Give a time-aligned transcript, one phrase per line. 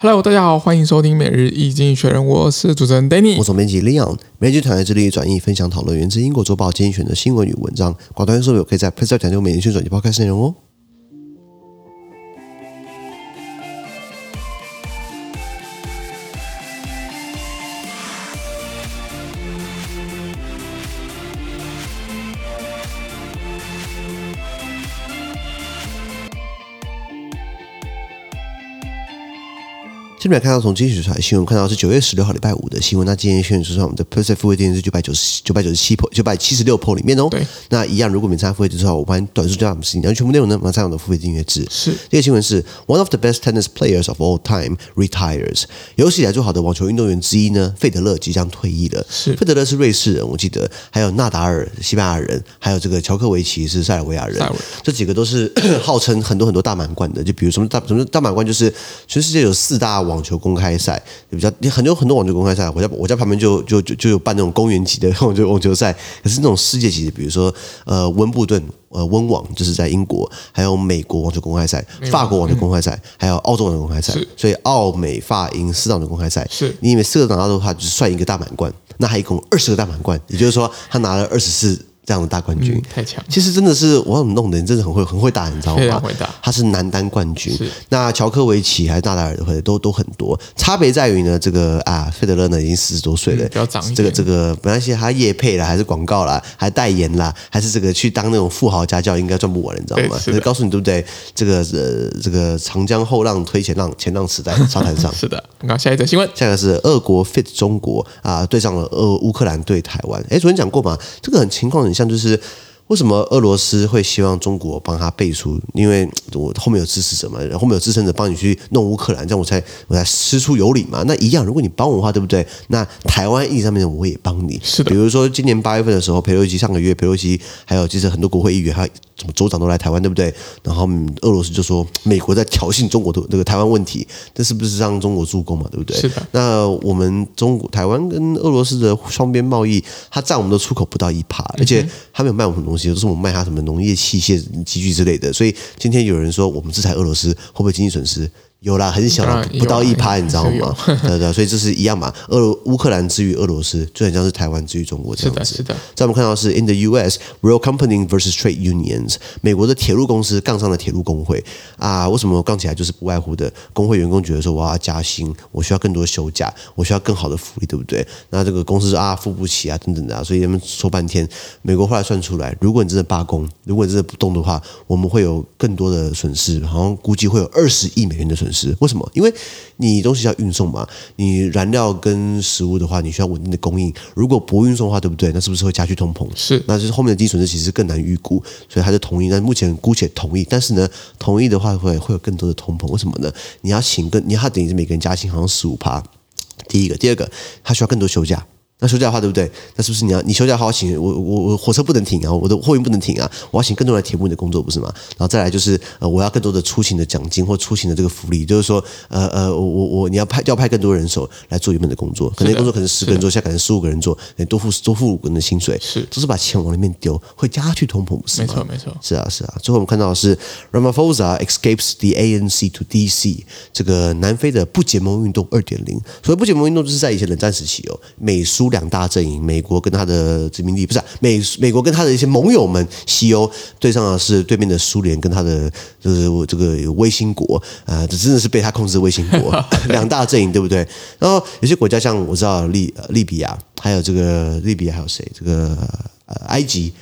[0.00, 10.54] Hello，大家好，欢迎收听每日一经学人，我是主持人 Danny，我总编辑 Leon，每日团队致力于转译、分享、讨论源自英国周报精选的新闻与文章，广大用户可以在 PressPlay 讲究每日宣传及 Podcast 内容哦。
[30.20, 33.06] 现在看到从经济学出来新闻，看到是九月十六号礼拜五的新闻。
[33.06, 37.28] 那今天宣传说，我们的 PressPlay 付费订阅是九百九十九百九十七 po 九百七十六 po 里面哦。
[37.30, 37.46] 对。
[37.68, 41.64] 那一样，如果没参加付费制之后，我帮你短数教我们事情，然后全部内容呢，马上我们的付费订阅制。
[41.70, 41.92] 是。
[42.10, 45.62] 这个新闻是 One of the best tennis players of all time retires。
[45.94, 49.06] 有史以来最好的网球运动员之一呢，费德勒即将退役了。
[49.08, 49.36] 是。
[49.36, 54.44] 费德勒是瑞士人，我记得，还有纳达尔西班牙人，还有这个乔克维奇是塞尔维亚人，
[54.82, 57.22] 这几个都是 号称很多很多大满贯的。
[57.22, 58.74] 就比如什么大什么大满贯，就是
[59.06, 61.00] 全世界有四大网球公开赛。
[61.30, 65.92] 就比较很多很多网球公开赛，我家我家旁边就就就就有办那种公园级的网球网球赛，
[66.22, 81.78] 可是那种世界级的，比如说呃温布顿呃温网，就是在英国，还有美国网球公开赛、法国网球公开赛，还有澳洲网球公开赛，所以澳美法英四大网球公开赛，是你以为四个拿到的话，就是算一个大满贯，那还一共二十个大满贯，也就是说他拿了二十四。
[82.08, 84.58] 这样的大冠军、嗯、太强，其实真的是我怎么弄的？
[84.58, 86.00] 你真的很会很会打，你知道吗？
[86.00, 86.26] 会打。
[86.40, 87.54] 他是男单冠军，
[87.90, 90.38] 那乔科维奇还是纳达尔的会都都很多。
[90.56, 93.94] 差别在于呢，这个啊，费德勒呢已经四十多岁了，嗯、比较长。
[93.94, 100.18] 这个这个没关系，他业配了还是广告啦，还代言啦，还是这个去当那种富豪家教，应该赚不完，你知道吗？
[100.18, 101.04] 是告诉你对不对？
[101.34, 105.12] 这个呃，这个长江后浪推前浪，前浪死在沙滩上。
[105.14, 105.44] 是的。
[105.60, 110.24] 那下一则新闻，下一个是俄国 fit 中国啊，对上了俄乌克兰对台湾。
[110.30, 112.40] 哎，昨天讲过嘛，这个很情况很像，就是。
[112.88, 115.60] 为什么俄罗斯会希望中国帮他背书？
[115.74, 121.02] 因为 我后面有支持者嘛，后面有支撑者帮你去弄乌克兰，这样我才我才师出有理嘛。
[121.06, 122.46] 那一样，如果你帮我的话，对不对？
[122.68, 124.58] 那台湾议题上面我也帮你。
[124.62, 124.90] 是的。
[124.90, 130.32] 比如说今年八月份的时候，佩洛西上个月，佩洛西还有其实很多国会议员，还有什么州长都来台湾，对不对？
[130.62, 130.88] 然后
[131.20, 135.66] 俄罗斯就说美国在挑衅中国的这个台湾问题，这是不是让中国助攻嘛？
[135.70, 135.94] 对不对？
[135.98, 136.26] 是的。
[136.32, 142.77] 那我们中国台湾跟俄罗斯的双边贸易，它占我们的出口不到一趴，而且它没有卖我们东西。
[142.86, 148.30] 都是我们卖他什么农业器械、机具之类的，所以今天有人说我们制裁俄罗斯会不会经济损失？
[148.60, 150.74] 有啦，很小啦，不到一趴，你知道吗？
[151.06, 152.12] 对对，所以这是一样嘛。
[152.28, 155.44] 俄乌克兰之于俄罗斯，就很像是台湾之于中国这样子。
[155.44, 155.76] 是的，是的。
[155.94, 157.20] 在我们看到是 In the U.S.
[157.40, 161.44] Rail Company versus Trade Unions，美国的铁路公司杠上了铁路工会
[161.76, 162.08] 啊。
[162.08, 162.74] 为什么杠起来？
[162.74, 168.04] 就是不外乎的工会员工觉得说我要加薪，我需要更多休假，我需要更好的福利，对不对？
[168.30, 171.26] 那这个公司说啊付不起啊等等的啊，所以他们说半天。
[171.62, 178.58] 美国后来算出来，如果你真的罢工，如果你真的不动的话，我们会有更多的损失，好像估计会有二十亿美元的损失。
[178.68, 179.08] 是为什么？
[179.14, 179.32] 因为
[179.76, 180.86] 你东西要运送嘛，
[181.16, 183.92] 你燃料跟食物的话，你需要稳定的供应。
[184.14, 185.30] 如果不运送的话，对不对？
[185.32, 186.28] 那是不是会加剧通膨？
[186.34, 189.30] 是，那就是后面的基础，这其实更难预估，所以他就同意。
[189.30, 190.88] 但目前姑且同意，但是呢，
[191.18, 192.88] 同意的话会会有更多的通膨。
[192.88, 193.32] 为什么呢？
[193.60, 196.02] 你要请更，你要等于是每个人加薪好像十五趴。
[196.68, 197.30] 第一个，第二个，
[197.62, 198.44] 他需要更多休假。
[198.80, 199.50] 那休假的话，对不对？
[199.74, 204.92] 那是不是你要你休假好好请我我我火车不能停啊，我的货运不能停啊，我要请更多人来填补你的工作，不是吗？
[205.16, 218.48] 然后再来就是呃，我要更多的出勤的奖金或出勤的这个福利，就是说呃呃，我我我你要派要派更多人手来做原本的工作，可能工作可能十个人做，现在可能十五个人做，你多付多付五个人的薪水，是都是把钱往里面丢，会加剧通膨，不是吗？
[218.48, 219.56] 没错没错，是啊是啊。
[219.60, 220.38] 最后我们看到的是
[220.70, 228.67] Ramaphosa escapes the ANC to DC，这个南非的不结盟运动二点零，所谓不结盟运动就是在以前冷战时期哦，美苏。
[228.70, 235.70] 两大阵营，美国跟他的殖民地不是、啊、美美国跟他的一些盟友们，西欧对上的是对面的苏联跟他的
[236.00, 240.86] 就是这个卫星国啊，这真的是被他控制的卫星国， 两大阵营对不对？
[241.18, 245.26] 然后有些国家像我知道利利比亚，还有这个利比亚还有谁？
[245.34, 245.76] 这个
[246.26, 246.92] 呃埃及。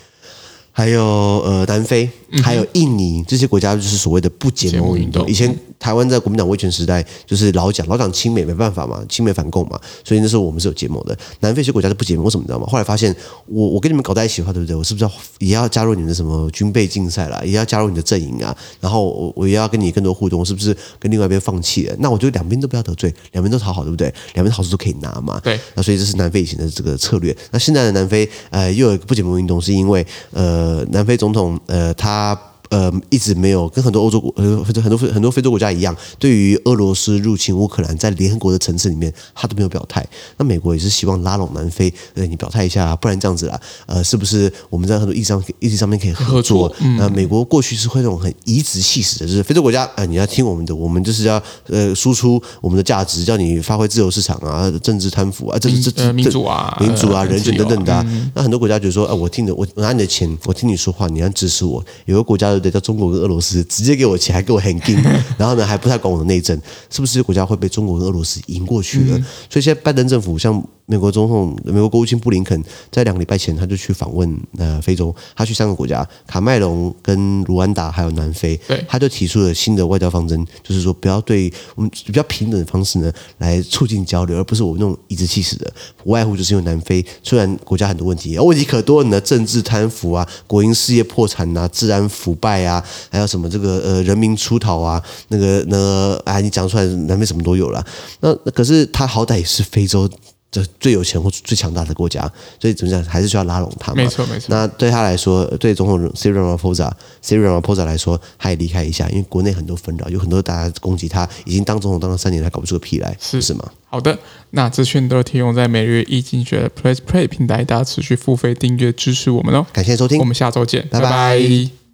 [0.76, 2.06] 还有呃，南非，
[2.42, 5.26] 还有印尼这些国家，就是所谓的不结盟运动。
[5.26, 11.16] 以前台湾在国民党威权时代，就是老蒋老蒋亲美没办法嘛，亲美反共嘛，所以那时候我们是有结盟的。
[11.40, 12.66] 南非这些国家是不结盟，为什么你知道吗？
[12.66, 13.14] 后来发现，
[13.46, 14.76] 我我跟你们搞在一起的话，对不对？
[14.76, 17.40] 我是不是要也要加入你们的什么军备竞赛啦？
[17.42, 18.54] 也要加入你的阵营啊？
[18.78, 21.96] 然后我我也要跟你更多互动，是不是跟另外一边放弃了？
[22.00, 24.12] 那我觉得两边都不要得罪，两边都讨好，对不对？
[24.34, 25.40] 两边好处都可以拿嘛。
[25.42, 25.58] 对。
[25.74, 27.34] 那所以这是南非以前的这个策略。
[27.50, 31.58] 那现在的南非呃又有一个不结盟运动，是因为呃南非总统。
[31.66, 32.38] 呃，他
[32.70, 40.06] 呃一直没有跟很多欧洲国呃很多很多很多非洲国家一样，对于俄罗斯入侵乌克兰，在联合国的层次里面，他都没有表态。
[40.36, 46.72] 那美国也是希望拉拢南非，呃，你表态一下，不然这样子啦，呃，是不是我们在很多议题上议题上面可以合作？
[46.98, 58.30] 那、美国过去是会那种很颐指气使的，就是非洲国家，呃，你要听我们的，我们就是要呃输出我们的价值，叫你发挥自由市场啊，政治贪腐啊，这是这民主啊，民主啊，呃、人权等等的、啊嗯。
[58.34, 61.84] 那很多国家觉得说，呃，我听的，我拿你的钱，我听你说话，你要支持我。
[62.06, 65.02] 有个国家的叫中国跟俄罗斯，直接给我钱，还给我很硬，
[65.38, 66.60] 然后呢，还不太管我的内政，
[66.90, 69.18] 是不是国家会被中国跟俄罗斯赢过去了？
[69.18, 70.62] 嗯、所以现在拜登政府像。
[70.86, 72.60] 美国总统、美国国务卿布林肯
[72.90, 78.56] 在两个礼拜前，他就去访问呃非洲，他去三个国家：卡麦隆、跟卢安达还有南非。
[78.68, 85.72] 对，他就提出了新的外交方针，就是说不要对我们比较平等的方式呢来促进交流，而不是我们那种颐指气使的。
[85.96, 97.84] 不外乎就是因为南非虽然国家很多问题，问题可多呢，政治贪腐啊，国营事业破产啊，治安腐败啊，还有什么这个呃人民出逃啊，那个那个哎，你讲出来南非什么都有了。
[98.20, 100.08] 那可是他好歹也是非洲。
[100.50, 102.20] 这最有钱或最强大的国家，
[102.58, 103.96] 所以怎么讲，还是需要拉拢他嘛。
[103.96, 104.46] 没错，没错。
[104.48, 113.70] 那对他来说，对总统 Cyril Ramaphosa，Cyril Ramaphosa 来说，他也离开一下，因为国内很多纷扰，有很多大家攻击他，已经当总统当了三年，他搞不出个屁来，是是吗？
[113.88, 114.18] 好的，
[114.50, 119.66] 那资讯都提供在每日易经济学的 Press Play 平台，大家持续付费订阅支持我们哦。
[119.72, 121.10] 感谢收听，我们下周见，拜拜。
[121.10, 121.85] 拜拜。